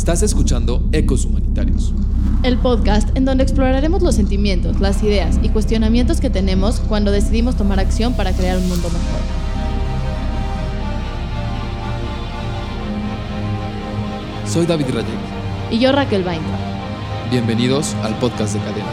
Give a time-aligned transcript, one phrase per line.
[0.00, 1.92] Estás escuchando Ecos Humanitarios.
[2.42, 7.54] El podcast en donde exploraremos los sentimientos, las ideas y cuestionamientos que tenemos cuando decidimos
[7.54, 9.20] tomar acción para crear un mundo mejor.
[14.48, 15.70] Soy David Rayek.
[15.70, 16.40] Y yo Raquel Bain.
[17.30, 18.88] Bienvenidos al podcast de Cadena.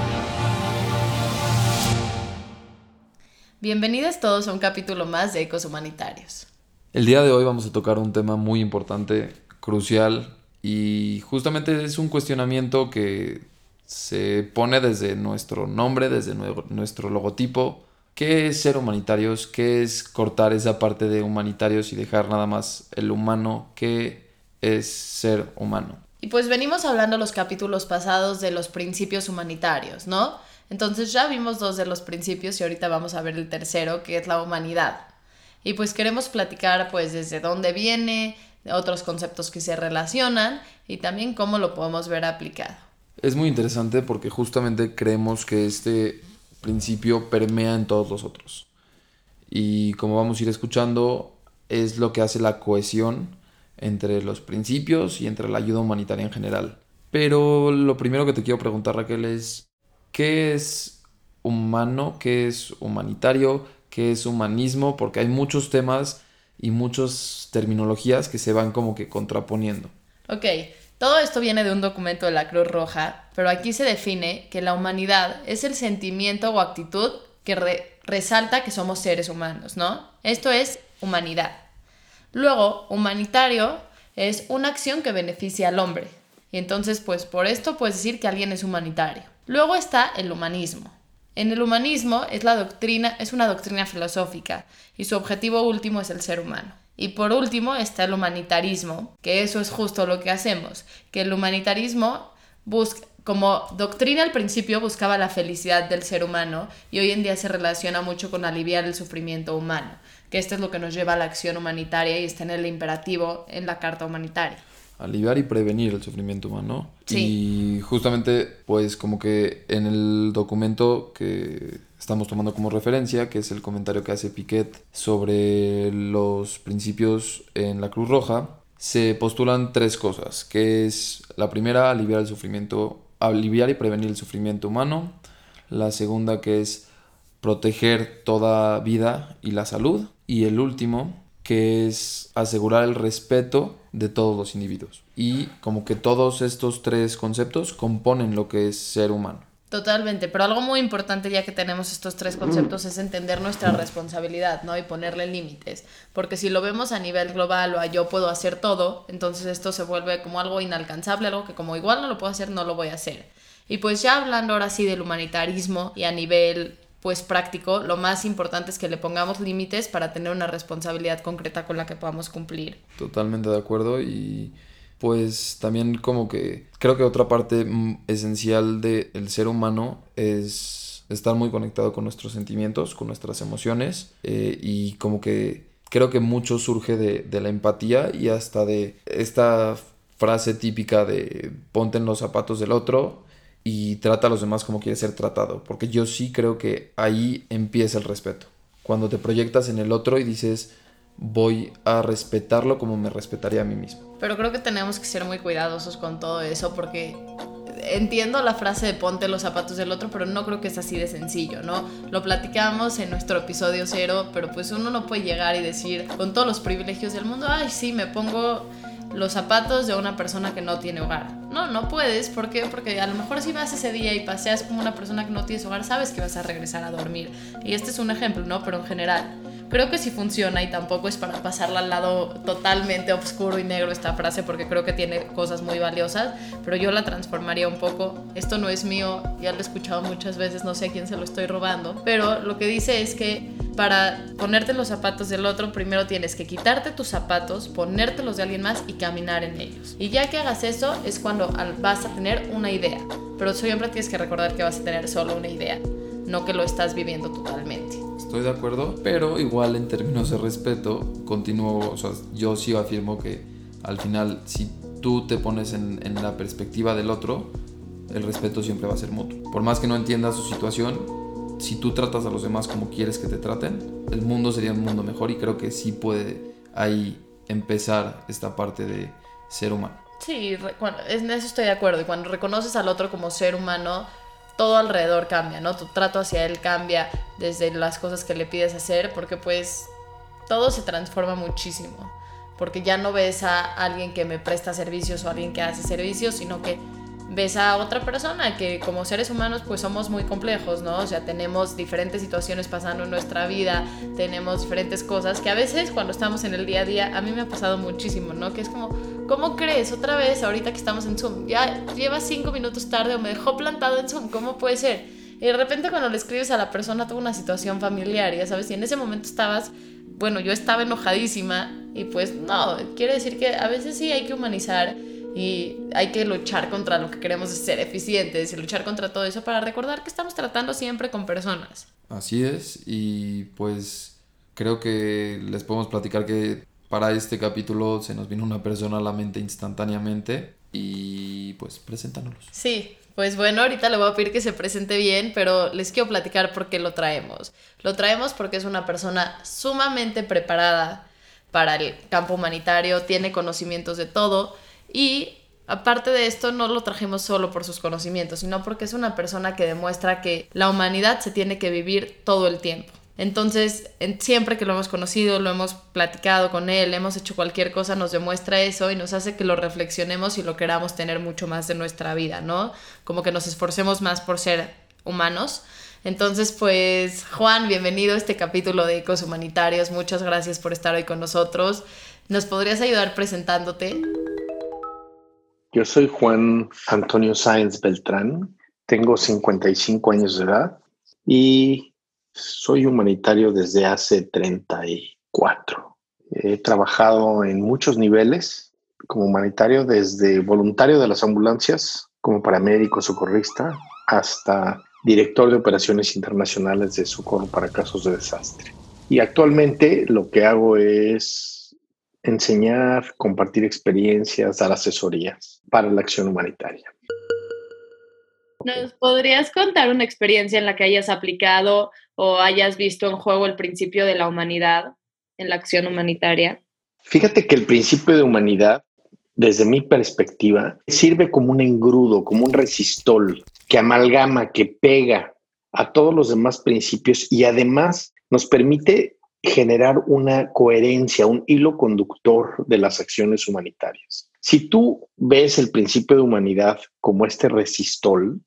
[3.62, 6.48] Bienvenidos todos a un capítulo más de Ecos Humanitarios.
[6.92, 11.98] El día de hoy vamos a tocar un tema muy importante, crucial y justamente es
[11.98, 13.42] un cuestionamiento que
[13.86, 17.84] se pone desde nuestro nombre, desde nuestro logotipo.
[18.16, 19.48] ¿Qué es ser humanitarios?
[19.48, 23.70] ¿Qué es cortar esa parte de humanitarios y dejar nada más el humano?
[23.76, 24.28] ¿Qué
[24.62, 25.98] es ser humano?
[26.20, 30.40] Y pues venimos hablando los capítulos pasados de los principios humanitarios, ¿no?
[30.70, 34.18] Entonces ya vimos dos de los principios y ahorita vamos a ver el tercero, que
[34.18, 35.08] es la humanidad.
[35.64, 38.36] Y pues queremos platicar pues desde dónde viene,
[38.66, 42.76] otros conceptos que se relacionan y también cómo lo podemos ver aplicado.
[43.22, 46.22] Es muy interesante porque justamente creemos que este
[46.62, 48.68] principio permea en todos los otros.
[49.50, 51.38] Y como vamos a ir escuchando,
[51.70, 53.30] es lo que hace la cohesión
[53.78, 56.80] entre los principios y entre la ayuda humanitaria en general.
[57.12, 59.70] Pero lo primero que te quiero preguntar, Raquel, es
[60.12, 61.04] ¿qué es
[61.42, 62.18] humano?
[62.20, 63.66] ¿Qué es humanitario?
[63.90, 64.98] ¿Qué es humanismo?
[64.98, 66.22] Porque hay muchos temas
[66.60, 69.90] y muchas terminologías que se van como que contraponiendo.
[70.28, 70.46] Ok,
[70.98, 74.62] todo esto viene de un documento de la Cruz Roja, pero aquí se define que
[74.62, 77.12] la humanidad es el sentimiento o actitud
[77.44, 77.56] que
[78.04, 80.10] resalta que somos seres humanos, ¿no?
[80.24, 81.56] Esto es humanidad.
[82.34, 83.78] Luego, humanitario
[84.16, 86.08] es una acción que beneficia al hombre.
[86.52, 89.24] Y entonces, pues por esto puedes decir que alguien es humanitario.
[89.46, 90.92] Luego está el humanismo.
[91.38, 94.66] En el humanismo es, la doctrina, es una doctrina filosófica
[94.98, 96.74] y su objetivo último es el ser humano.
[96.96, 101.32] Y por último está el humanitarismo, que eso es justo lo que hacemos, que el
[101.32, 102.34] humanitarismo
[102.66, 107.36] busca, como doctrina al principio buscaba la felicidad del ser humano y hoy en día
[107.36, 109.92] se relaciona mucho con aliviar el sufrimiento humano,
[110.32, 112.66] que esto es lo que nos lleva a la acción humanitaria y está en el
[112.66, 114.58] imperativo en la Carta Humanitaria
[115.00, 116.90] aliviar y prevenir el sufrimiento humano.
[117.10, 123.52] Y justamente, pues como que en el documento que estamos tomando como referencia, que es
[123.52, 129.98] el comentario que hace Piquet sobre los principios en la Cruz Roja, se postulan tres
[129.98, 135.14] cosas, que es la primera, aliviar el sufrimiento, aliviar y prevenir el sufrimiento humano.
[135.70, 136.88] La segunda, que es
[137.42, 140.06] proteger toda vida y la salud.
[140.28, 145.02] Y el último, que es asegurar el respeto de todos los individuos.
[145.16, 149.40] Y como que todos estos tres conceptos componen lo que es ser humano.
[149.70, 154.64] Totalmente, pero algo muy importante ya que tenemos estos tres conceptos es entender nuestra responsabilidad,
[154.64, 154.78] ¿no?
[154.78, 158.56] Y ponerle límites, porque si lo vemos a nivel global o a yo puedo hacer
[158.62, 162.32] todo, entonces esto se vuelve como algo inalcanzable, algo que como igual no lo puedo
[162.32, 163.26] hacer, no lo voy a hacer.
[163.68, 168.26] Y pues ya hablando ahora sí del humanitarismo y a nivel pues práctico, lo más
[168.26, 172.30] importante es que le pongamos límites para tener una responsabilidad concreta con la que podamos
[172.30, 172.78] cumplir.
[172.98, 174.54] Totalmente de acuerdo y
[174.98, 177.68] pues también como que creo que otra parte
[178.08, 184.58] esencial del ser humano es estar muy conectado con nuestros sentimientos, con nuestras emociones eh,
[184.62, 189.78] y como que creo que mucho surge de, de la empatía y hasta de esta
[190.18, 193.27] frase típica de ponte en los zapatos del otro
[193.70, 197.46] y trata a los demás como quiere ser tratado, porque yo sí creo que ahí
[197.50, 198.48] empieza el respeto.
[198.82, 200.72] Cuando te proyectas en el otro y dices,
[201.18, 204.16] voy a respetarlo como me respetaría a mí mismo.
[204.22, 207.18] Pero creo que tenemos que ser muy cuidadosos con todo eso porque
[207.84, 210.98] entiendo la frase de ponte los zapatos del otro, pero no creo que es así
[210.98, 211.90] de sencillo, ¿no?
[212.10, 216.34] Lo platicamos en nuestro episodio cero, pero pues uno no puede llegar y decir con
[216.34, 218.66] todos los privilegios del mundo, ay, sí, me pongo
[219.14, 221.28] los zapatos de una persona que no tiene hogar.
[221.58, 222.30] No, no puedes.
[222.30, 222.68] ¿Por qué?
[222.70, 225.44] Porque a lo mejor si vas ese día y paseas como una persona que no
[225.46, 227.32] tienes hogar, sabes que vas a regresar a dormir.
[227.66, 228.64] Y este es un ejemplo, ¿no?
[228.64, 229.24] Pero en general.
[229.70, 233.92] Creo que sí funciona y tampoco es para pasarla al lado totalmente oscuro y negro
[233.92, 238.24] esta frase porque creo que tiene cosas muy valiosas, pero yo la transformaría un poco.
[238.34, 241.18] Esto no es mío, ya lo he escuchado muchas veces, no sé a quién se
[241.18, 245.72] lo estoy robando, pero lo que dice es que para ponerte los zapatos del otro,
[245.72, 249.96] primero tienes que quitarte tus zapatos, ponértelos de alguien más y caminar en ellos.
[250.00, 251.47] Y ya que hagas eso es cuando
[251.82, 253.00] vas a tener una idea,
[253.38, 255.80] pero siempre tienes que recordar que vas a tener solo una idea,
[256.26, 261.14] no que lo estás viviendo totalmente estoy de acuerdo, pero igual en términos de respeto,
[261.26, 263.42] continúo, o sea, yo sí afirmo que
[263.84, 264.70] al final, si
[265.02, 267.52] tú te pones en, en la perspectiva del otro,
[268.14, 269.50] el respeto siempre va a ser mutuo.
[269.50, 271.00] Por más que no entiendas su situación,
[271.60, 274.82] si tú tratas a los demás como quieres que te traten, el mundo sería un
[274.82, 277.18] mundo mejor y creo que sí puede ahí
[277.48, 279.10] empezar esta parte de
[279.50, 280.07] ser humano.
[280.20, 280.58] Sí,
[281.08, 282.02] en eso estoy de acuerdo.
[282.02, 284.08] Y cuando reconoces al otro como ser humano,
[284.58, 285.76] todo alrededor cambia, ¿no?
[285.76, 289.86] Tu trato hacia él cambia desde las cosas que le pides hacer, porque pues
[290.48, 292.12] todo se transforma muchísimo.
[292.58, 295.84] Porque ya no ves a alguien que me presta servicios o a alguien que hace
[295.84, 296.80] servicios, sino que
[297.30, 300.98] ves a otra persona que como seres humanos pues somos muy complejos, ¿no?
[301.00, 303.86] O sea, tenemos diferentes situaciones pasando en nuestra vida,
[304.16, 307.32] tenemos diferentes cosas que a veces cuando estamos en el día a día, a mí
[307.32, 308.54] me ha pasado muchísimo, ¿no?
[308.54, 308.90] Que es como,
[309.28, 311.48] ¿cómo crees otra vez ahorita que estamos en Zoom?
[311.48, 315.06] Ya lleva cinco minutos tarde o me dejó plantado en Zoom, ¿cómo puede ser?
[315.40, 318.72] Y de repente cuando le escribes a la persona tuvo una situación familiar, ya sabes,
[318.72, 319.72] y en ese momento estabas,
[320.18, 324.34] bueno, yo estaba enojadísima y pues no, quiere decir que a veces sí hay que
[324.34, 324.96] humanizar
[325.38, 329.44] y hay que luchar contra lo que queremos ser eficientes y luchar contra todo eso
[329.44, 331.88] para recordar que estamos tratando siempre con personas.
[332.10, 334.18] Así es, y pues
[334.56, 339.02] creo que les podemos platicar que para este capítulo se nos vino una persona a
[339.02, 342.34] la mente instantáneamente y pues preséntanos.
[342.50, 346.10] Sí, pues bueno, ahorita le voy a pedir que se presente bien, pero les quiero
[346.10, 347.54] platicar por qué lo traemos.
[347.84, 351.08] Lo traemos porque es una persona sumamente preparada
[351.52, 354.56] para el campo humanitario, tiene conocimientos de todo
[354.92, 355.38] y
[355.68, 359.56] aparte de esto, no lo trajimos solo por sus conocimientos, sino porque es una persona
[359.56, 362.94] que demuestra que la humanidad se tiene que vivir todo el tiempo.
[363.18, 363.90] Entonces,
[364.20, 368.12] siempre que lo hemos conocido, lo hemos platicado con él, hemos hecho cualquier cosa, nos
[368.12, 371.74] demuestra eso y nos hace que lo reflexionemos y lo queramos tener mucho más de
[371.74, 372.74] nuestra vida, ¿no?
[373.04, 374.72] Como que nos esforcemos más por ser
[375.04, 375.64] humanos.
[376.04, 379.90] Entonces, pues, Juan, bienvenido a este capítulo de Ecos Humanitarios.
[379.90, 381.84] Muchas gracias por estar hoy con nosotros.
[382.30, 384.00] ¿Nos podrías ayudar presentándote?
[385.78, 388.58] Yo soy Juan Antonio Sáenz Beltrán,
[388.88, 390.80] tengo 55 años de edad
[391.24, 391.94] y
[392.34, 395.98] soy humanitario desde hace 34.
[396.32, 398.74] He trabajado en muchos niveles
[399.06, 403.78] como humanitario, desde voluntario de las ambulancias, como paramédico socorrista,
[404.08, 408.74] hasta director de operaciones internacionales de socorro para casos de desastre.
[409.10, 411.57] Y actualmente lo que hago es
[412.24, 416.92] enseñar, compartir experiencias, dar asesorías para la acción humanitaria.
[418.64, 423.46] ¿Nos podrías contar una experiencia en la que hayas aplicado o hayas visto en juego
[423.46, 424.94] el principio de la humanidad
[425.38, 426.62] en la acción humanitaria?
[427.04, 428.84] Fíjate que el principio de humanidad,
[429.36, 435.34] desde mi perspectiva, sirve como un engrudo, como un resistol que amalgama, que pega
[435.72, 439.17] a todos los demás principios y además nos permite
[439.48, 444.30] generar una coherencia, un hilo conductor de las acciones humanitarias.
[444.40, 448.42] Si tú ves el principio de humanidad como este resistol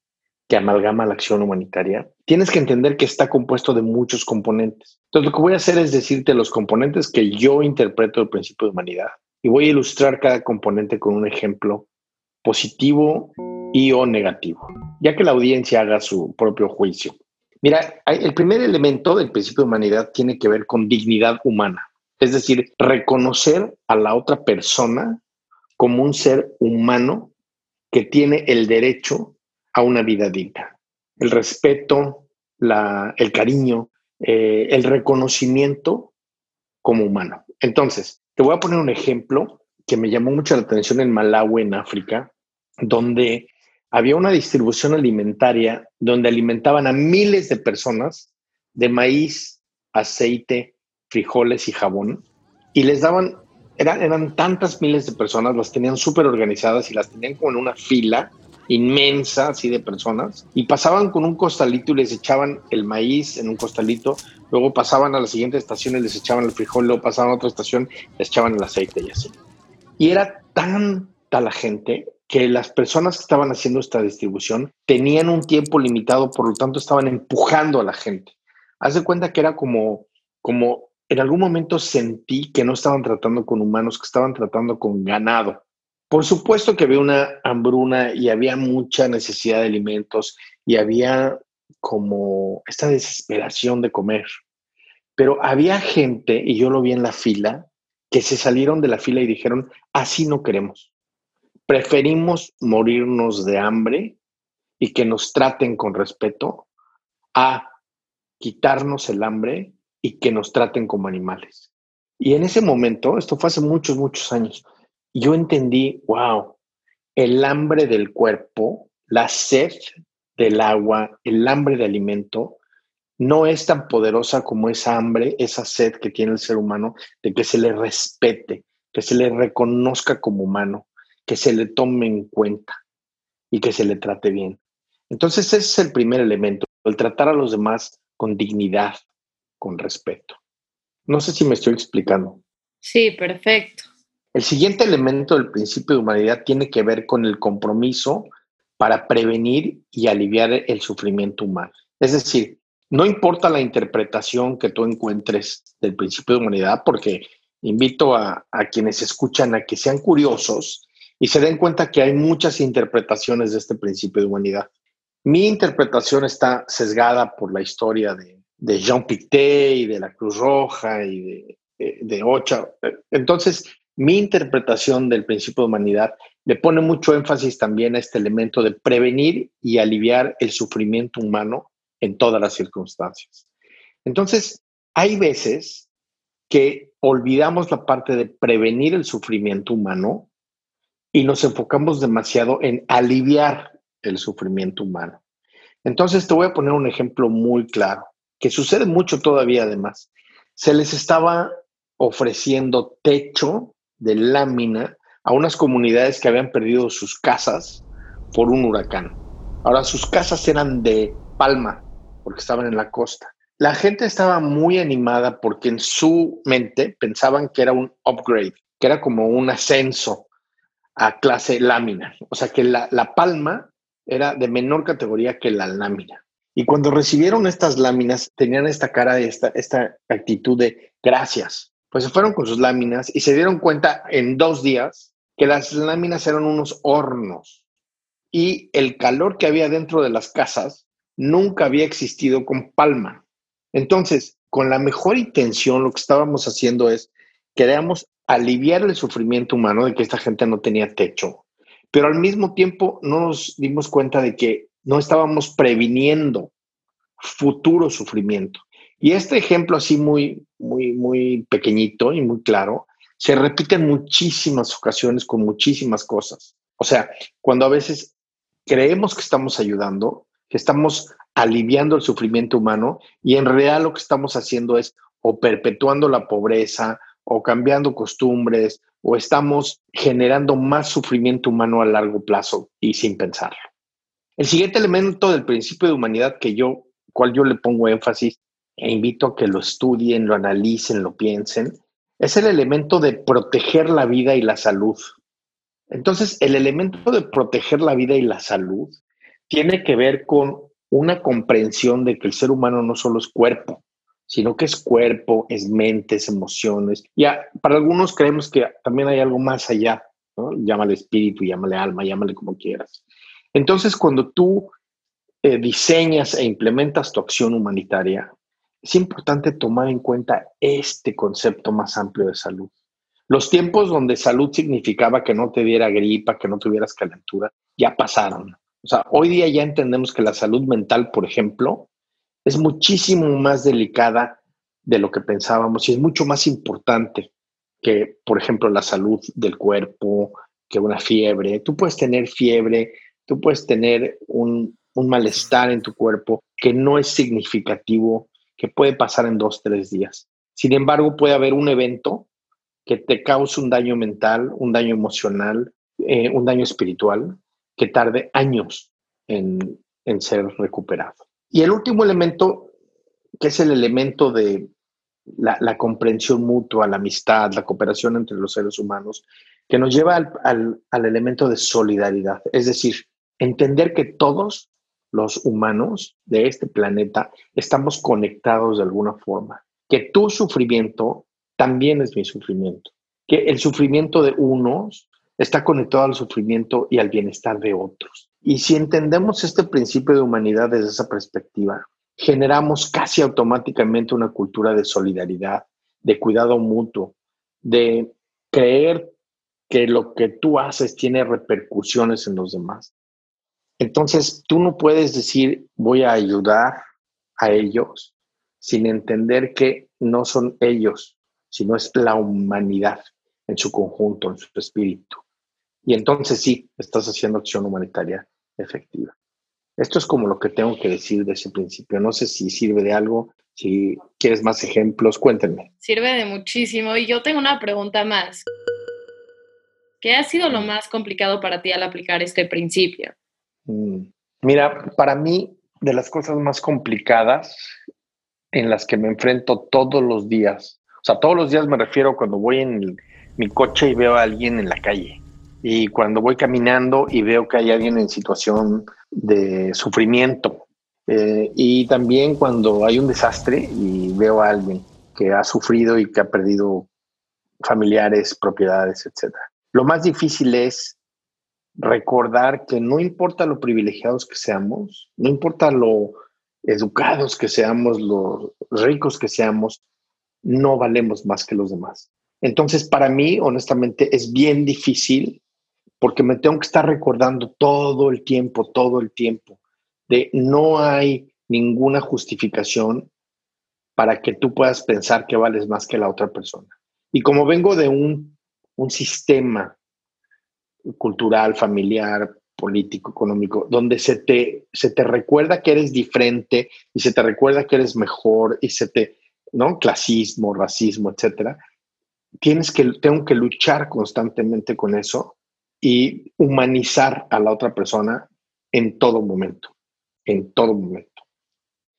[0.49, 5.01] que amalgama la acción humanitaria, tienes que entender que está compuesto de muchos componentes.
[5.07, 8.67] Entonces, lo que voy a hacer es decirte los componentes que yo interpreto del principio
[8.67, 9.09] de humanidad
[9.43, 11.87] y voy a ilustrar cada componente con un ejemplo
[12.43, 13.33] positivo
[13.73, 14.67] y o negativo,
[15.01, 17.15] ya que la audiencia haga su propio juicio.
[17.63, 22.33] Mira, el primer elemento del principio de humanidad tiene que ver con dignidad humana, es
[22.33, 25.21] decir, reconocer a la otra persona
[25.77, 27.33] como un ser humano
[27.91, 29.37] que tiene el derecho
[29.73, 30.77] a una vida digna.
[31.19, 32.27] El respeto,
[32.61, 33.91] el cariño,
[34.21, 36.13] eh, el reconocimiento
[36.83, 37.45] como humano.
[37.61, 41.63] Entonces, te voy a poner un ejemplo que me llamó mucho la atención en Malawi,
[41.63, 42.33] en África,
[42.79, 43.49] donde
[43.91, 48.33] había una distribución alimentaria donde alimentaban a miles de personas
[48.73, 49.61] de maíz,
[49.93, 50.75] aceite,
[51.09, 52.25] frijoles y jabón
[52.73, 53.37] y les daban,
[53.77, 57.57] eran, eran tantas miles de personas, las tenían súper organizadas y las tenían como en
[57.57, 58.31] una fila
[58.69, 63.49] inmensa así de personas y pasaban con un costalito y les echaban el maíz en
[63.49, 64.17] un costalito,
[64.53, 67.49] luego pasaban a la siguiente estación y les echaban el frijol, luego pasaban a otra
[67.49, 69.31] estación, les echaban el aceite y así.
[69.99, 75.43] Y era tanta la gente que las personas que estaban haciendo esta distribución tenían un
[75.43, 78.33] tiempo limitado, por lo tanto estaban empujando a la gente.
[78.79, 80.07] Haz de cuenta que era como,
[80.41, 85.03] como en algún momento sentí que no estaban tratando con humanos, que estaban tratando con
[85.03, 85.65] ganado.
[86.09, 91.37] Por supuesto que había una hambruna y había mucha necesidad de alimentos y había
[91.81, 94.25] como esta desesperación de comer.
[95.17, 97.67] Pero había gente, y yo lo vi en la fila,
[98.09, 100.93] que se salieron de la fila y dijeron, así no queremos
[101.71, 104.17] preferimos morirnos de hambre
[104.81, 106.67] y que nos traten con respeto
[107.33, 107.71] a
[108.41, 109.73] quitarnos el hambre
[110.03, 111.71] y que nos traten como animales.
[112.19, 114.65] Y en ese momento, esto fue hace muchos, muchos años,
[115.15, 116.57] yo entendí, wow,
[117.15, 119.71] el hambre del cuerpo, la sed
[120.37, 122.57] del agua, el hambre de alimento,
[123.17, 127.33] no es tan poderosa como esa hambre, esa sed que tiene el ser humano de
[127.33, 130.89] que se le respete, que se le reconozca como humano,
[131.31, 132.75] que se le tome en cuenta
[133.53, 134.59] y que se le trate bien.
[135.09, 138.97] Entonces ese es el primer elemento, el tratar a los demás con dignidad,
[139.57, 140.35] con respeto.
[141.07, 142.41] No sé si me estoy explicando.
[142.81, 143.85] Sí, perfecto.
[144.35, 148.25] El siguiente elemento del principio de humanidad tiene que ver con el compromiso
[148.77, 151.71] para prevenir y aliviar el sufrimiento humano.
[152.01, 152.59] Es decir,
[152.89, 157.25] no importa la interpretación que tú encuentres del principio de humanidad, porque
[157.63, 160.89] invito a, quienes escuchan a que sean curiosos
[161.21, 164.71] y se den cuenta que hay muchas interpretaciones de este principio de humanidad.
[165.23, 168.41] Mi interpretación está sesgada por la historia de,
[168.79, 172.67] Jean Pictet y de la Cruz Roja y de, de, de Ocha.
[173.11, 173.65] Entonces,
[173.97, 176.15] mi interpretación del principio de humanidad
[176.47, 181.71] le pone mucho énfasis también a este elemento de prevenir y aliviar el sufrimiento humano
[182.01, 183.47] en todas las circunstancias.
[184.07, 184.63] Entonces,
[184.95, 185.91] hay veces
[186.49, 190.30] que olvidamos la parte de prevenir el sufrimiento humano
[191.13, 195.23] y nos enfocamos demasiado en aliviar el sufrimiento humano.
[195.85, 198.05] Entonces, te voy a poner un ejemplo muy claro,
[198.39, 200.11] que sucede mucho todavía además.
[200.55, 201.51] Se les estaba
[201.97, 207.85] ofreciendo techo de lámina a unas comunidades que habían perdido sus casas
[208.33, 209.17] por un huracán.
[209.63, 211.85] Ahora sus casas eran de palma
[212.23, 213.35] porque estaban en la costa.
[213.59, 218.87] La gente estaba muy animada porque en su mente pensaban que era un upgrade, que
[218.87, 220.29] era como un ascenso
[221.01, 222.15] a clase lámina.
[222.29, 223.71] O sea que la, palma
[224.05, 226.27] era de menor categoría que la lámina.
[226.55, 232.11] Y cuando recibieron estas láminas, tenían esta cara, esta, esta actitud de gracias, pues se
[232.11, 236.45] fueron con sus láminas y se dieron cuenta en dos días que las láminas eran
[236.45, 237.65] unos hornos
[238.31, 243.25] y el calor que había dentro de las casas nunca había existido con palma.
[243.73, 247.11] Entonces, con la mejor intención, lo que estábamos haciendo es,
[247.55, 251.47] queríamos aliviar el sufrimiento humano de que esta gente no tenía techo,
[251.91, 256.53] pero al mismo tiempo no nos dimos cuenta de que no estábamos previniendo
[257.17, 258.61] futuro sufrimiento.
[259.01, 264.77] Y este ejemplo así muy, muy, muy pequeñito y muy claro, se repite en muchísimas
[264.77, 266.55] ocasiones con muchísimas cosas.
[266.77, 267.11] O sea,
[267.41, 268.15] cuando a veces
[268.65, 274.01] creemos que estamos ayudando, que estamos aliviando el sufrimiento humano y en realidad lo que
[274.01, 277.01] estamos haciendo es o perpetuando la pobreza
[277.33, 283.57] o cambiando costumbres o estamos generando más sufrimiento humano a largo plazo y sin pensarlo.
[284.37, 288.41] El siguiente elemento del principio de humanidad que yo, cual yo le pongo énfasis
[288.77, 291.73] e invito a que lo estudien, lo analicen, lo piensen,
[292.19, 294.99] es el elemento de proteger la vida y la salud.
[295.89, 298.89] Entonces, el elemento de proteger la vida y la salud
[299.47, 303.85] tiene que ver con una comprensión de que el ser humano no solo es cuerpo,
[304.31, 307.03] sino que es cuerpo, es mente, es emociones.
[307.17, 310.05] Ya, para algunos creemos que también hay algo más allá,
[310.37, 310.53] ¿no?
[310.57, 313.05] Llámale espíritu, llámale alma, llámale como quieras.
[313.53, 314.71] Entonces, cuando tú
[315.43, 318.33] eh, diseñas e implementas tu acción humanitaria,
[318.81, 322.71] es importante tomar en cuenta este concepto más amplio de salud.
[323.27, 327.97] Los tiempos donde salud significaba que no te diera gripa, que no tuvieras calentura, ya
[327.97, 328.55] pasaron.
[328.83, 331.90] O sea, hoy día ya entendemos que la salud mental, por ejemplo,
[332.45, 334.41] es muchísimo más delicada
[334.83, 337.33] de lo que pensábamos y es mucho más importante
[337.83, 340.33] que, por ejemplo, la salud del cuerpo,
[340.69, 341.61] que una fiebre.
[341.61, 342.93] Tú puedes tener fiebre,
[343.27, 348.95] tú puedes tener un, un malestar en tu cuerpo que no es significativo que puede
[348.95, 350.29] pasar en dos, tres días.
[350.55, 352.29] Sin embargo, puede haber un evento
[352.85, 357.39] que te cause un daño mental, un daño emocional, eh, un daño espiritual,
[357.77, 358.93] que tarde años
[359.27, 359.81] en,
[360.19, 361.15] ser recuperado.
[361.51, 362.71] Y el último elemento,
[363.39, 364.69] que es el elemento de
[365.37, 369.25] la, comprensión mutua, la amistad, la cooperación entre los seres humanos,
[369.69, 372.41] que nos lleva al, al elemento de solidaridad.
[372.53, 372.95] Es decir,
[373.39, 374.71] entender que todos
[375.13, 381.27] los humanos de este planeta estamos conectados de alguna forma, que tu sufrimiento
[381.57, 382.93] también es mi sufrimiento,
[383.27, 388.30] que el sufrimiento de unos está conectado al sufrimiento y al bienestar de otros.
[388.43, 394.75] Y si entendemos este principio de humanidad desde esa perspectiva, generamos casi automáticamente una cultura
[394.75, 395.65] de solidaridad,
[396.03, 397.15] de cuidado mutuo,
[397.61, 398.13] de
[398.51, 399.13] creer
[399.69, 402.95] que lo que tú haces tiene repercusiones en los demás.
[403.79, 406.83] Entonces, tú no puedes decir voy a ayudar
[407.37, 408.15] a ellos
[408.59, 411.17] sin entender que no son ellos,
[411.49, 413.01] sino es la humanidad
[413.47, 415.19] en su conjunto, en su espíritu.
[415.83, 418.29] Y entonces sí, estás haciendo acción humanitaria
[418.63, 419.17] efectiva.
[419.77, 422.01] Esto es como lo que tengo que decir de ese principio.
[422.01, 425.73] No sé si sirve de algo, si quieres más ejemplos, cuéntenme.
[425.79, 426.97] Sirve de muchísimo.
[426.97, 428.45] Y yo tengo una pregunta más.
[430.01, 433.13] ¿Qué ha sido lo más complicado para ti al aplicar este principio?
[433.65, 434.05] Mm,
[434.43, 437.57] mira, para mí, de las cosas más complicadas
[438.53, 442.17] en las que me enfrento todos los días, o sea, todos los días me refiero
[442.17, 442.97] cuando voy en
[443.37, 445.20] mi coche y veo a alguien en la calle,
[445.63, 450.67] y cuando voy caminando y veo que hay alguien en situación de sufrimiento,
[451.07, 454.85] eh, y también cuando hay un desastre y veo a alguien
[455.17, 456.87] que ha sufrido y que ha perdido
[457.65, 459.35] familiares, propiedades, etc.
[459.73, 460.97] Lo más difícil es
[461.75, 466.13] recordar que no importa lo privilegiados que seamos, no importa lo
[466.63, 469.83] educados que seamos, lo ricos que seamos,
[470.43, 472.11] no valemos más que los demás.
[472.41, 475.43] Entonces, para mí, honestamente, es bien difícil
[476.01, 479.61] porque me tengo que estar recordando todo el tiempo, todo el tiempo,
[480.09, 483.11] de no hay ninguna justificación
[483.95, 486.69] para que tú puedas pensar que vales más que la otra persona.
[487.13, 488.37] Y como vengo de un,
[488.77, 489.77] un sistema
[490.97, 497.13] cultural, familiar, político, económico, donde se te, se te recuerda que eres diferente y se
[497.13, 499.19] te recuerda que eres mejor y se te,
[499.53, 499.79] ¿no?
[499.79, 501.59] Clasismo, racismo, etcétera.
[502.41, 505.37] Tienes que, tengo que luchar constantemente con eso
[505.81, 508.29] y humanizar a la otra persona
[508.73, 509.75] en todo momento,
[510.25, 511.23] en todo momento.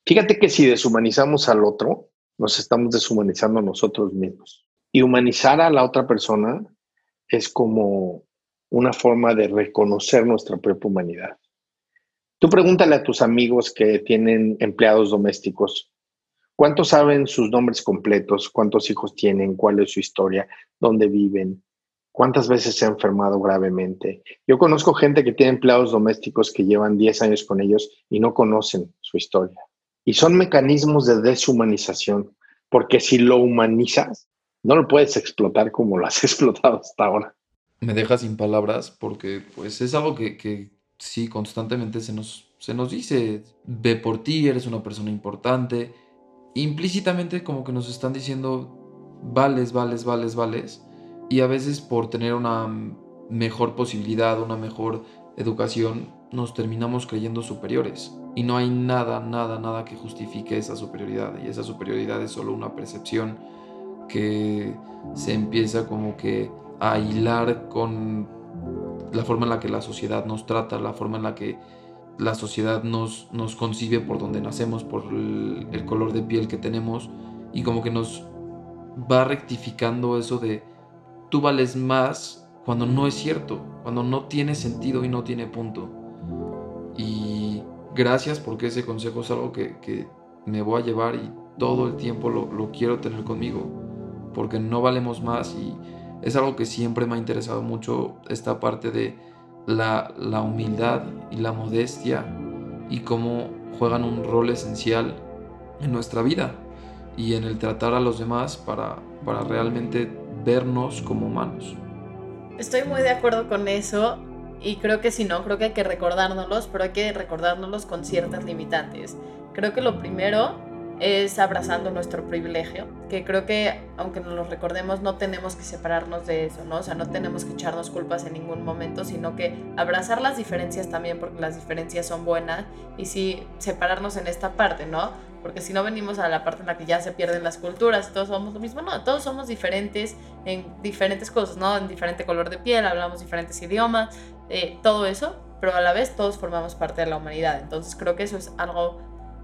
[0.05, 4.65] Fíjate que si deshumanizamos al otro, nos estamos deshumanizando a nosotros mismos.
[4.91, 6.63] Y humanizar a la otra persona
[7.27, 8.23] es como
[8.69, 11.37] una forma de reconocer nuestra propia humanidad.
[12.39, 15.91] Tú pregúntale a tus amigos que tienen empleados domésticos,
[16.55, 18.49] ¿cuántos saben sus nombres completos?
[18.49, 19.55] ¿Cuántos hijos tienen?
[19.55, 20.47] ¿Cuál es su historia?
[20.79, 21.63] ¿Dónde viven?
[22.11, 24.21] ¿Cuántas veces se ha enfermado gravemente?
[24.45, 28.33] Yo conozco gente que tiene empleados domésticos que llevan 10 años con ellos y no
[28.33, 29.59] conocen su historia.
[30.03, 32.35] Y son mecanismos de deshumanización,
[32.69, 34.27] porque si lo humanizas,
[34.63, 37.35] no lo puedes explotar como lo has explotado hasta ahora.
[37.79, 40.69] Me deja sin palabras porque pues es algo que, que
[40.99, 45.93] sí constantemente se nos, se nos dice, ve por ti, eres una persona importante.
[46.53, 50.83] Implícitamente como que nos están diciendo, vales, vales, vales, vales.
[51.31, 52.67] Y a veces por tener una
[53.29, 55.05] mejor posibilidad, una mejor
[55.37, 58.13] educación, nos terminamos creyendo superiores.
[58.35, 61.41] Y no hay nada, nada, nada que justifique esa superioridad.
[61.41, 63.37] Y esa superioridad es solo una percepción
[64.09, 64.75] que
[65.13, 68.27] se empieza como que a hilar con
[69.13, 71.57] la forma en la que la sociedad nos trata, la forma en la que
[72.17, 76.57] la sociedad nos, nos concibe por donde nacemos, por el, el color de piel que
[76.57, 77.09] tenemos
[77.53, 78.25] y como que nos
[79.09, 80.69] va rectificando eso de
[81.31, 85.89] tú vales más cuando no es cierto, cuando no tiene sentido y no tiene punto.
[86.95, 87.63] Y
[87.95, 90.07] gracias porque ese consejo es algo que,
[90.45, 93.63] me voy a llevar y todo el tiempo lo, quiero tener conmigo,
[94.33, 95.75] porque no valemos más y
[96.21, 99.17] es algo que siempre me ha interesado mucho, esta parte de
[99.67, 102.25] la, la humildad y la modestia
[102.89, 105.15] y cómo juegan un rol esencial
[105.79, 106.55] en nuestra vida
[107.15, 111.75] y en el tratar a los demás para, para realmente vernos como humanos.
[112.57, 114.19] Estoy muy de acuerdo con eso
[114.61, 118.05] y creo que si no, creo que hay que recordárnoslos, pero hay que recordárnoslos con
[118.05, 119.17] ciertas limitantes.
[119.53, 120.55] Creo que lo primero
[121.01, 126.27] es abrazando nuestro privilegio, que creo que aunque nos lo recordemos no tenemos que separarnos
[126.27, 126.77] de eso, ¿no?
[126.77, 130.89] O sea, no tenemos que echarnos culpas en ningún momento, sino que abrazar las diferencias
[130.89, 132.65] también porque las diferencias son buenas
[132.97, 135.11] y sí separarnos en esta parte, ¿no?
[135.41, 138.13] Porque si no venimos a la parte en la que ya se pierden las culturas,
[138.13, 141.77] todos somos lo mismo, no, todos somos diferentes en diferentes cosas, ¿no?
[141.77, 144.15] En diferente color de piel, hablamos diferentes idiomas,
[144.49, 147.59] eh, todo eso, pero a la vez todos formamos parte de la humanidad.
[147.59, 149.01] Entonces creo que eso es algo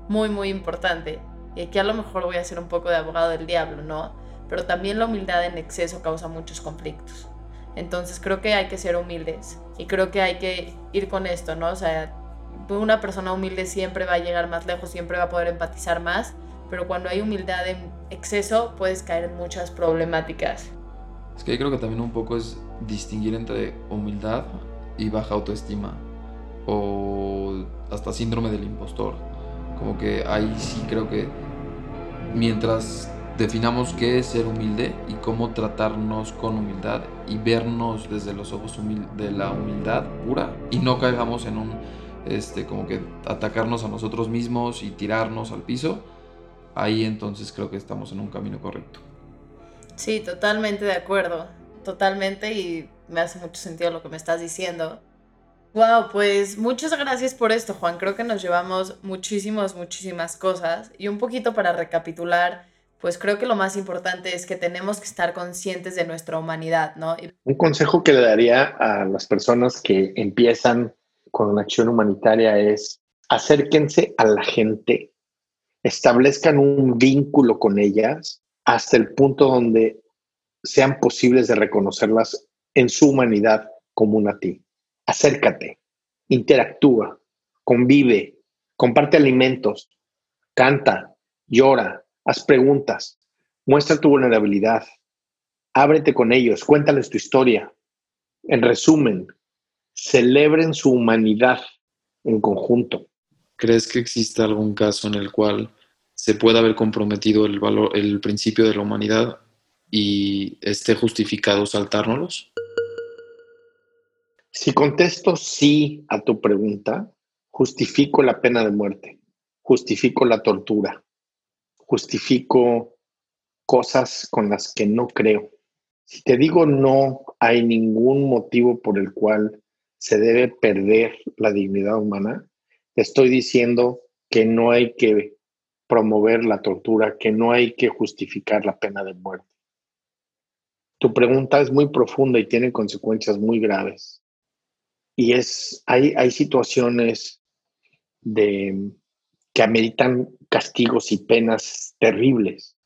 [0.08, 1.20] muy, muy importante.
[1.56, 4.12] Y aquí a lo mejor voy a ser un poco de abogado del diablo, ¿no?
[4.50, 7.28] Pero también la humildad en exceso causa muchos conflictos.
[7.76, 11.56] Entonces creo que hay que ser humildes y creo que hay que ir con esto,
[11.56, 11.70] ¿no?
[11.70, 12.14] O sea,
[12.70, 16.34] una persona humilde siempre va a llegar más lejos, siempre va a poder empatizar más,
[16.70, 20.70] pero cuando hay humildad en exceso puedes caer en muchas problemáticas.
[21.38, 24.46] Es que yo creo que también un poco es distinguir entre humildad
[24.98, 25.94] y baja autoestima
[26.66, 29.14] o hasta síndrome del impostor.
[29.80, 31.28] Como que ahí sí creo que
[32.34, 38.52] mientras definamos qué es ser humilde y cómo tratarnos con humildad y vernos desde los
[38.52, 38.80] ojos
[39.16, 41.72] de la humildad pura y no caigamos en un
[42.26, 46.04] este como que atacarnos a nosotros mismos y tirarnos al piso,
[46.76, 49.00] ahí entonces creo que estamos en un camino correcto.
[49.96, 51.48] Sí, totalmente de acuerdo,
[51.84, 55.00] totalmente y me hace mucho sentido lo que me estás diciendo.
[55.78, 58.00] Wow, pues muchas gracias por esto, Juan.
[58.00, 60.92] Creo que nos llevamos muchísimas, muchísimas cosas.
[60.98, 62.66] Y un poquito para recapitular,
[63.00, 66.96] pues creo que lo más importante es que tenemos que estar conscientes de nuestra humanidad,
[66.96, 67.16] ¿no?
[67.44, 70.96] Un consejo que le daría a las personas que empiezan
[71.30, 75.14] con una acción humanitaria es acérquense a la gente,
[75.84, 80.02] establezcan un vínculo con ellas hasta el punto donde
[80.64, 84.64] sean posibles de reconocerlas en su humanidad común a ti.
[85.08, 85.80] Acércate,
[86.28, 87.20] interactúa,
[87.64, 88.38] convive,
[88.76, 89.90] comparte alimentos,
[90.54, 91.16] canta,
[91.48, 93.18] llora, haz preguntas,
[93.66, 94.86] muestra tu vulnerabilidad,
[95.74, 97.74] ábrete con ellos, cuéntales tu historia.
[98.44, 99.28] En resumen,
[99.94, 101.62] celebren su humanidad
[102.26, 103.08] en conjunto.
[103.56, 105.74] ¿Crees que existe algún caso en el cual
[106.14, 109.40] se pueda haber comprometido el valor, el principio de la humanidad
[109.90, 112.52] y esté justificado saltárnoslos?
[114.52, 117.12] Si contesto sí a tu pregunta,
[117.52, 119.20] justifico la pena de muerte,
[119.62, 121.04] justifico la tortura,
[121.78, 122.98] justifico
[123.66, 125.52] cosas con las que no creo.
[126.06, 129.62] Si te digo no hay ningún motivo por el cual
[129.98, 132.48] se debe perder la dignidad humana,
[132.96, 135.36] estoy diciendo que no hay que
[135.88, 139.48] promover la tortura, que no hay que justificar la pena de muerte.
[141.00, 144.22] Tu pregunta es muy profunda y tiene consecuencias muy graves.
[145.20, 147.42] Y es, hay, hay situaciones
[148.22, 148.92] de,
[149.52, 152.78] que ameritan castigos y penas terribles,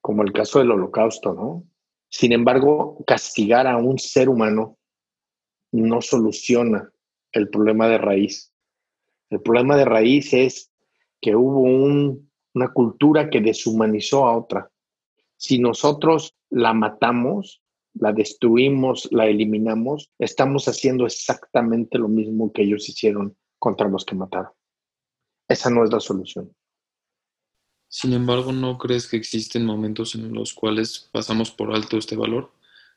[0.00, 1.64] como el caso del holocausto, ¿no?
[2.08, 4.78] Sin embargo, castigar a un ser humano
[5.72, 6.92] no soluciona
[7.32, 8.52] el problema de raíz.
[9.28, 10.70] El problema de raíz es
[11.20, 14.70] que hubo una cultura que deshumanizó a otra.
[15.36, 17.60] Si nosotros la matamos,
[17.98, 24.14] la destruimos, la eliminamos, estamos haciendo exactamente lo mismo que ellos hicieron contra los que
[24.14, 24.52] mataron.
[25.48, 26.52] Esa no es la solución.
[27.88, 32.52] Sin embargo, ¿no crees que existen momentos en los cuales pasamos por alto este valor,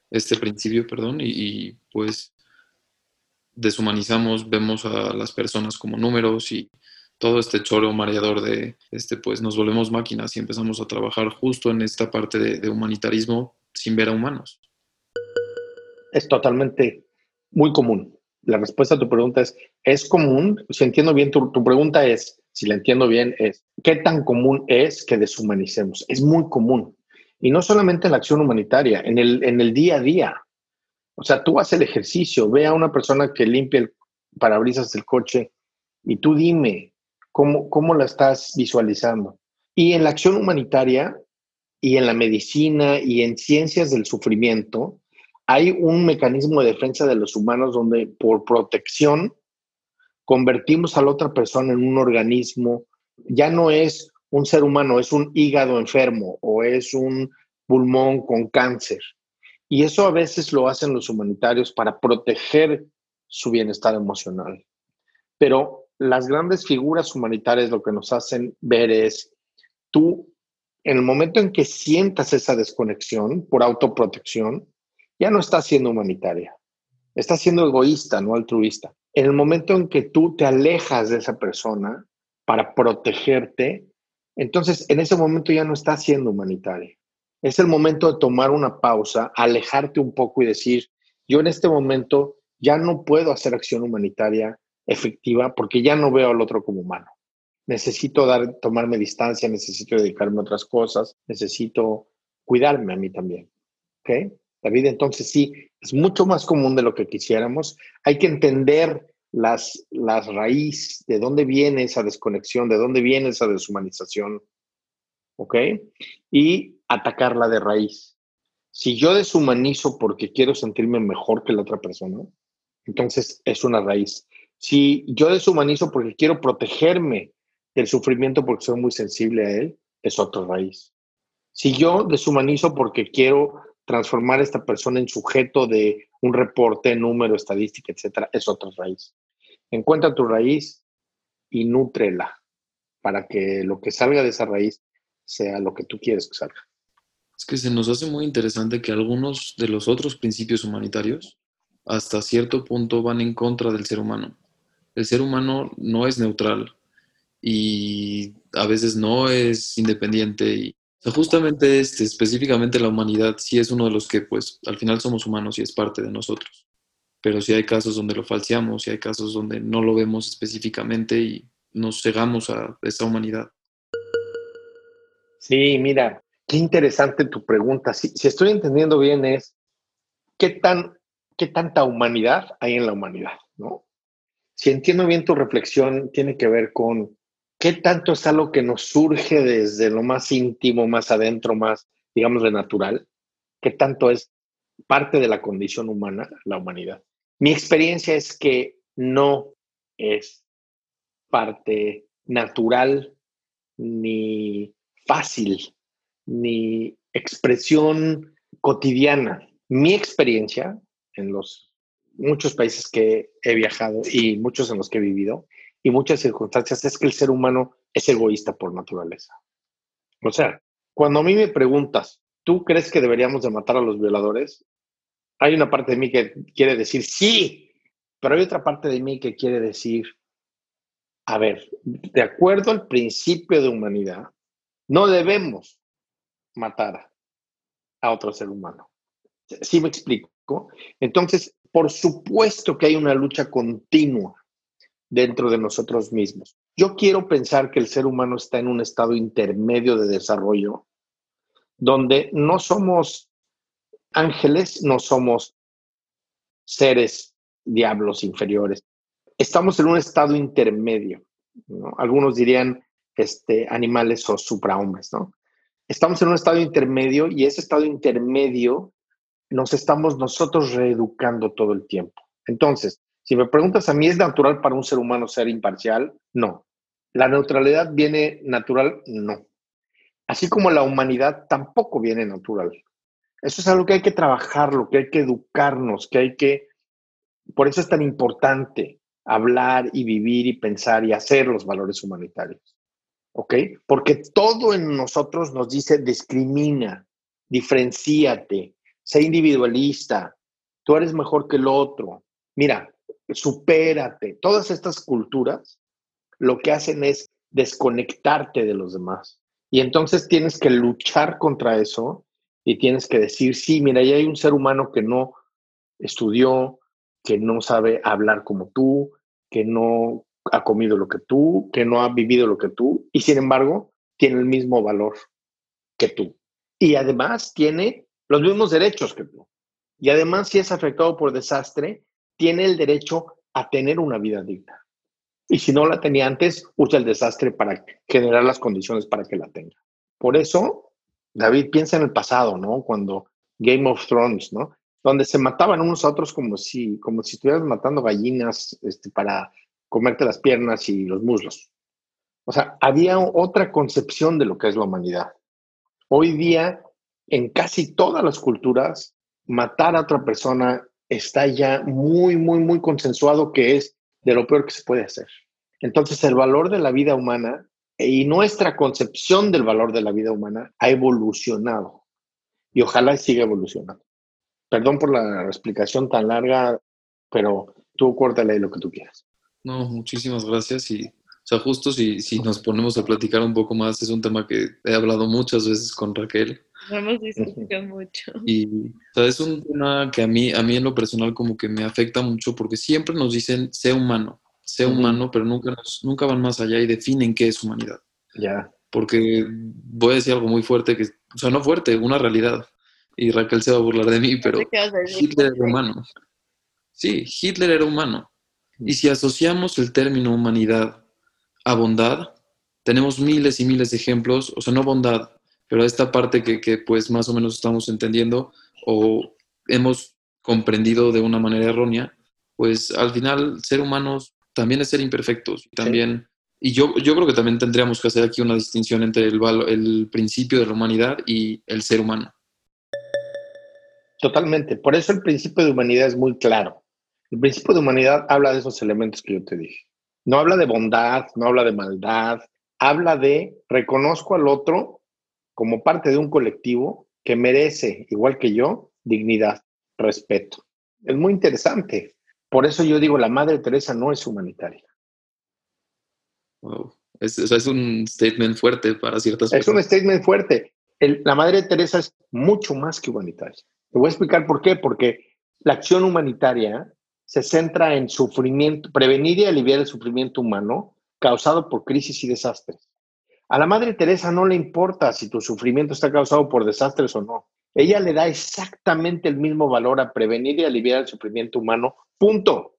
[0.09, 2.33] este principio, perdón, y, pues
[3.53, 6.71] deshumanizamos, vemos a las personas como números y
[7.17, 11.69] todo este choro mareador de, este, pues nos volvemos máquinas y empezamos a trabajar justo
[11.69, 14.58] en esta parte de, humanitarismo sin ver a humanos.
[16.11, 17.05] Es totalmente
[17.51, 18.17] muy común.
[18.43, 20.63] La respuesta a tu pregunta es, ¿es común?
[20.69, 24.63] Si entiendo bien, tu, tu pregunta es, si la entiendo bien, es, ¿qué tan común
[24.67, 26.05] es que deshumanicemos?
[26.07, 26.95] Es muy común.
[27.39, 30.35] Y no solamente en la acción humanitaria, en el, en el día a día.
[31.15, 33.93] O sea, tú haces el ejercicio, ve a una persona que limpia el
[34.37, 35.51] parabrisas del coche
[36.03, 36.93] y tú dime,
[37.31, 39.39] ¿Cómo, ¿Cómo la estás visualizando?
[39.75, 41.15] Y en la acción humanitaria
[41.81, 44.98] y en la medicina y en ciencias del sufrimiento,
[45.51, 49.33] hay un mecanismo de defensa de los humanos donde por protección
[50.23, 52.83] convertimos a la otra persona en un organismo,
[53.17, 57.31] ya no es un ser humano, es un hígado enfermo o es un
[57.65, 58.99] pulmón con cáncer.
[59.67, 62.85] Y eso a veces lo hacen los humanitarios para proteger
[63.25, 64.63] su bienestar emocional.
[65.39, 69.33] Pero las grandes figuras humanitarias lo que nos hacen ver es,
[69.89, 70.31] tú,
[70.83, 74.67] en el momento en que sientas esa desconexión por autoprotección,
[75.19, 76.55] ya no estás siendo humanitaria,
[77.13, 78.93] estás siendo egoísta, no altruista.
[79.13, 82.05] En el momento en que tú te alejas de esa persona
[82.45, 83.85] para protegerte,
[84.35, 86.95] entonces en ese momento ya no estás siendo humanitaria.
[87.41, 90.87] Es el momento de tomar una pausa, alejarte un poco y decir,
[91.27, 96.29] yo en este momento ya no puedo hacer acción humanitaria efectiva porque ya no veo
[96.31, 97.07] al otro como humano.
[97.67, 102.07] Necesito dar, tomarme distancia, necesito dedicarme a otras cosas, necesito
[102.43, 103.49] cuidarme a mí también.
[103.99, 104.38] ¿Ok?
[104.61, 107.77] David, entonces sí, es mucho más común de lo que quisiéramos.
[108.03, 113.47] Hay que entender las, las raíces, de dónde viene esa desconexión, de dónde viene esa
[113.47, 114.41] deshumanización.
[115.37, 115.55] ¿Ok?
[116.31, 118.17] Y atacarla de raíz.
[118.71, 122.17] Si yo deshumanizo porque quiero sentirme mejor que la otra persona,
[122.85, 124.27] entonces es una raíz.
[124.57, 127.31] Si yo deshumanizo porque quiero protegerme
[127.73, 130.93] del sufrimiento porque soy muy sensible a él, es otra raíz.
[131.53, 137.35] Si yo deshumanizo porque quiero transformar a esta persona en sujeto de un reporte, número,
[137.35, 139.15] estadística, etcétera, es otra raíz.
[139.71, 140.83] Encuentra tu raíz
[141.49, 142.39] y nútrela
[143.01, 144.83] para que lo que salga de esa raíz
[145.25, 146.67] sea lo que tú quieres que salga.
[147.35, 151.39] Es que se nos hace muy interesante que algunos de los otros principios humanitarios
[151.85, 154.37] hasta cierto punto van en contra del ser humano
[154.99, 156.75] el ser humano no es neutral
[157.41, 160.53] y a veces no es independiente.
[160.53, 160.75] Y,
[161.05, 165.25] justamente este, específicamente la humanidad sí es uno de los que pues al final somos
[165.25, 166.67] humanos y es parte de nosotros.
[167.21, 171.17] Pero sí hay casos donde lo falseamos y hay casos donde no lo vemos específicamente
[171.17, 173.49] y nos cegamos a esa humanidad.
[175.39, 177.93] Sí, mira, qué interesante tu pregunta.
[177.93, 179.55] Si, si estoy entendiendo bien es,
[180.37, 180.97] ¿qué, tan,
[181.37, 183.37] ¿qué tanta humanidad hay en la humanidad?
[183.57, 183.85] ¿no?
[184.55, 187.17] Si entiendo bien tu reflexión, tiene que ver con
[187.59, 192.41] qué tanto es algo que nos surge desde lo más íntimo, más adentro, más, digamos,
[192.41, 193.07] de natural,
[193.61, 194.31] qué tanto es
[194.87, 197.03] parte de la condición humana, la humanidad.
[197.37, 199.53] Mi experiencia es que no
[199.97, 200.43] es
[201.29, 203.13] parte natural
[203.77, 204.73] ni
[205.05, 205.75] fácil
[206.25, 209.47] ni expresión cotidiana.
[209.67, 210.79] Mi experiencia
[211.13, 211.73] en los
[212.13, 215.45] muchos países que he viajado y muchos en los que he vivido
[215.83, 219.33] y muchas circunstancias es que el ser humano es egoísta por naturaleza.
[220.23, 220.61] O sea,
[220.93, 224.65] cuando a mí me preguntas, ¿tú crees que deberíamos de matar a los violadores?
[225.39, 227.71] Hay una parte de mí que quiere decir sí,
[228.19, 230.05] pero hay otra parte de mí que quiere decir,
[231.25, 234.29] a ver, de acuerdo al principio de humanidad,
[234.87, 235.79] no debemos
[236.55, 237.09] matar
[238.01, 238.89] a otro ser humano.
[239.61, 240.29] ¿Sí me explico?
[240.99, 244.38] Entonces, por supuesto que hay una lucha continua
[245.09, 246.55] dentro de nosotros mismos.
[246.77, 250.85] Yo quiero pensar que el ser humano está en un estado intermedio de desarrollo,
[251.77, 253.29] donde no somos
[254.13, 255.55] ángeles, no somos
[256.65, 257.33] seres
[257.65, 258.83] diablos inferiores.
[259.37, 261.23] Estamos en un estado intermedio.
[261.97, 262.83] Algunos dirían
[263.15, 265.33] este, animales o suprahombres, ¿no?
[265.87, 268.93] Estamos en un estado intermedio y ese estado intermedio
[269.49, 272.21] nos estamos nosotros reeducando todo el tiempo.
[272.45, 276.11] Entonces, si me preguntas a mí, ¿es natural para un ser humano ser imparcial?
[276.33, 276.65] No.
[277.13, 279.03] ¿La neutralidad viene natural?
[279.05, 279.45] No.
[280.25, 282.71] Así como la humanidad tampoco viene natural.
[283.39, 286.69] Eso es algo que hay que trabajar, lo que hay que educarnos, que hay que...
[287.53, 292.75] Por eso es tan importante hablar y vivir y pensar y hacer los valores humanitarios.
[293.33, 293.53] ¿Ok?
[293.85, 297.05] Porque todo en nosotros nos dice discrimina,
[297.47, 300.35] diferenciate, sé individualista,
[300.83, 302.23] tú eres mejor que el otro.
[302.55, 302.89] Mira,
[303.33, 304.37] supérate.
[304.41, 305.79] Todas estas culturas
[306.37, 309.39] lo que hacen es desconectarte de los demás.
[309.71, 312.25] Y entonces tienes que luchar contra eso
[312.63, 315.33] y tienes que decir, sí, mira, ya hay un ser humano que no
[315.99, 316.79] estudió,
[317.23, 319.11] que no sabe hablar como tú,
[319.49, 323.21] que no ha comido lo que tú, que no ha vivido lo que tú, y
[323.21, 325.15] sin embargo tiene el mismo valor
[325.97, 326.35] que tú.
[326.79, 329.47] Y además tiene los mismos derechos que tú.
[329.99, 332.03] Y además, si es afectado por desastre,
[332.39, 334.85] tiene el derecho a tener una vida digna.
[335.49, 339.35] Y si no la tenía antes, usa el desastre para generar las condiciones para que
[339.35, 339.75] la tenga.
[340.17, 340.93] Por eso,
[341.33, 342.81] David piensa en el pasado, ¿no?
[342.83, 343.25] Cuando
[343.57, 344.71] Game of Thrones, ¿no?
[345.03, 349.51] Donde se mataban unos a otros como si, como si estuvieras matando gallinas este, para
[349.89, 351.69] comerte las piernas y los muslos.
[352.45, 355.33] O sea, había otra concepción de lo que es la humanidad.
[356.07, 356.81] Hoy día
[357.27, 359.13] en casi todas las culturas,
[359.45, 364.65] matar a otra persona está ya muy, muy, muy consensuado que es de lo peor
[364.65, 365.27] que se puede hacer.
[365.81, 367.67] Entonces, el valor de la vida humana
[367.97, 372.03] y nuestra concepción del valor de la vida humana ha evolucionado
[372.73, 374.03] y ojalá siga evolucionando.
[374.69, 376.79] Perdón por la explicación tan larga,
[377.31, 379.25] pero tú córtale lo que tú quieras.
[379.63, 383.73] No, muchísimas gracias y o sea, justo si, si nos ponemos a platicar un poco
[383.73, 388.31] más, es un tema que he hablado muchas veces con Raquel hemos discutido mucho.
[388.45, 391.69] Y o es un tema que a mí, a mí en lo personal como que
[391.69, 396.41] me afecta mucho porque siempre nos dicen, sé humano, sé humano, pero nunca, nunca van
[396.41, 397.99] más allá y definen qué es humanidad.
[398.35, 398.71] Ya.
[398.91, 402.65] Porque voy a decir algo muy fuerte, que, o sea, no fuerte, una realidad.
[403.15, 404.59] Y Raquel se va a burlar de mí, pero
[405.19, 406.03] Hitler era humano.
[406.91, 408.31] Sí, Hitler era humano.
[408.79, 411.03] Y si asociamos el término humanidad
[411.65, 412.29] a bondad,
[412.83, 415.31] tenemos miles y miles de ejemplos, o sea, no bondad,
[415.69, 418.51] pero esta parte que, que, pues más o menos estamos entendiendo
[418.85, 419.35] o
[419.67, 422.13] hemos comprendido de una manera errónea,
[422.55, 426.27] pues al final ser humanos también es ser imperfectos, también,
[426.59, 430.09] y yo, yo creo que también tendríamos que hacer aquí una distinción entre el, el
[430.11, 432.33] principio de la humanidad y el ser humano.
[434.19, 436.83] Totalmente, por eso el principio de humanidad es muy claro.
[437.31, 439.85] El principio de humanidad habla de esos elementos que yo te dije.
[440.25, 442.39] No habla de bondad, no habla de maldad,
[442.79, 444.98] habla de reconozco al otro
[445.59, 449.61] como parte de un colectivo que merece, igual que yo, dignidad,
[449.97, 450.63] respeto.
[451.03, 452.15] Es muy interesante.
[452.47, 454.85] Por eso yo digo, la Madre Teresa no es humanitaria.
[456.61, 456.93] Wow.
[457.19, 459.67] Es, es un statement fuerte para ciertas personas.
[459.67, 460.73] Es un statement fuerte.
[461.01, 463.61] la Madre Teresa es mucho más que humanitaria.
[463.91, 464.77] Te voy a explicar por qué.
[464.77, 466.89] Porque la acción humanitaria
[467.25, 472.88] se centra en sufrimiento, prevenir y aliviar el sufrimiento humano causado por crisis y desastres.
[473.49, 477.21] A la Madre Teresa no le importa si tu sufrimiento está causado por desastres o
[477.23, 477.47] no.
[477.73, 481.95] Ella le da exactamente el mismo valor a prevenir y aliviar el sufrimiento humano.
[482.19, 482.75] Punto.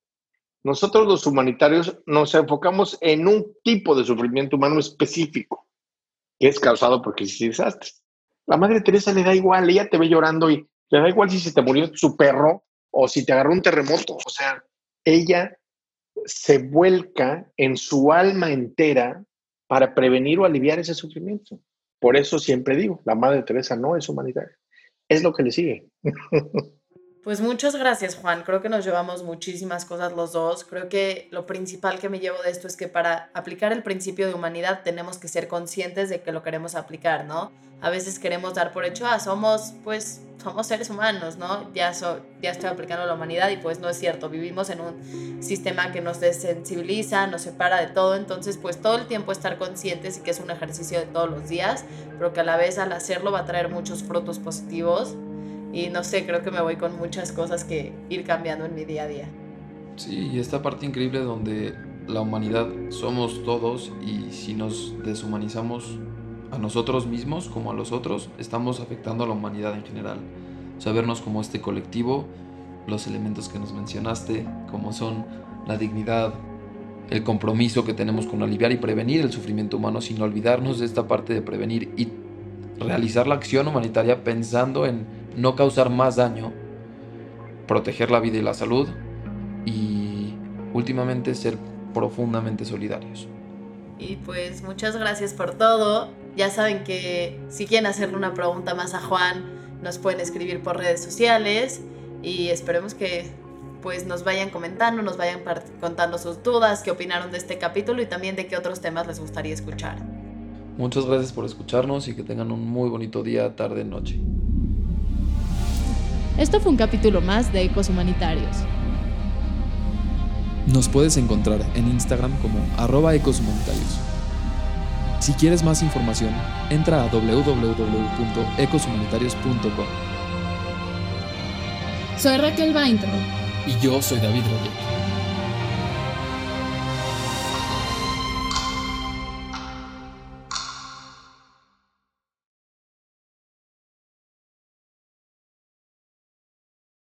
[0.62, 5.66] Nosotros los humanitarios nos enfocamos en un tipo de sufrimiento humano específico,
[6.38, 8.04] que es causado por crisis y desastres.
[8.46, 11.40] La Madre Teresa le da igual, ella te ve llorando y le da igual si
[11.40, 14.18] se te murió su perro o si te agarró un terremoto.
[14.24, 14.62] O sea,
[15.04, 15.56] ella
[16.26, 19.24] se vuelca en su alma entera
[19.70, 21.60] para prevenir o aliviar ese sufrimiento.
[22.00, 24.58] Por eso siempre digo, la Madre Teresa no es humanitaria,
[25.08, 25.86] es lo que le sigue.
[27.22, 30.64] Pues muchas gracias Juan, creo que nos llevamos muchísimas cosas los dos.
[30.64, 34.26] Creo que lo principal que me llevo de esto es que para aplicar el principio
[34.26, 37.52] de humanidad tenemos que ser conscientes de que lo queremos aplicar, ¿no?
[37.82, 41.70] A veces queremos dar por hecho, ah, somos pues somos seres humanos, ¿no?
[41.74, 45.92] Ya, ya estoy aplicando la humanidad y pues no es cierto, vivimos en un sistema
[45.92, 50.20] que nos desensibiliza, nos separa de todo, entonces pues todo el tiempo estar conscientes y
[50.22, 51.84] que es un ejercicio de todos los días,
[52.16, 55.16] pero que a la vez al hacerlo va a traer muchos frutos positivos
[55.72, 58.84] y no sé, creo que me voy con muchas cosas que ir cambiando en mi
[58.84, 59.28] día a día.
[59.96, 61.74] Sí, y esta parte increíble donde
[62.08, 65.98] la humanidad somos todos y si nos deshumanizamos
[66.50, 70.18] a nosotros mismos como a los otros, estamos afectando a la humanidad en general.
[70.78, 72.24] Sabernos como este colectivo,
[72.86, 75.24] los elementos que nos mencionaste, como son
[75.68, 76.34] la dignidad,
[77.10, 81.06] el compromiso que tenemos con aliviar y prevenir el sufrimiento humano, sin olvidarnos de esta
[81.06, 82.08] parte de prevenir y
[82.78, 86.52] realizar la acción humanitaria pensando en no causar más daño,
[87.66, 88.88] proteger la vida y la salud
[89.64, 90.34] y
[90.74, 91.56] últimamente ser
[91.94, 93.28] profundamente solidarios.
[93.98, 96.08] Y pues muchas gracias por todo.
[96.36, 99.44] Ya saben que si quieren hacerle una pregunta más a Juan,
[99.82, 101.82] nos pueden escribir por redes sociales
[102.22, 103.30] y esperemos que
[103.82, 105.40] pues nos vayan comentando, nos vayan
[105.80, 109.20] contando sus dudas, qué opinaron de este capítulo y también de qué otros temas les
[109.20, 109.96] gustaría escuchar.
[110.76, 114.20] Muchas gracias por escucharnos y que tengan un muy bonito día, tarde, noche.
[116.40, 118.56] Esto fue un capítulo más de Ecos Humanitarios.
[120.66, 123.98] Nos puedes encontrar en Instagram como arroba ecoshumanitarios.
[125.18, 126.30] Si quieres más información,
[126.70, 129.86] entra a www.ecoshumanitarios.com.
[132.16, 133.20] Soy Raquel Weintraub.
[133.66, 134.99] Y yo soy David Rodríguez.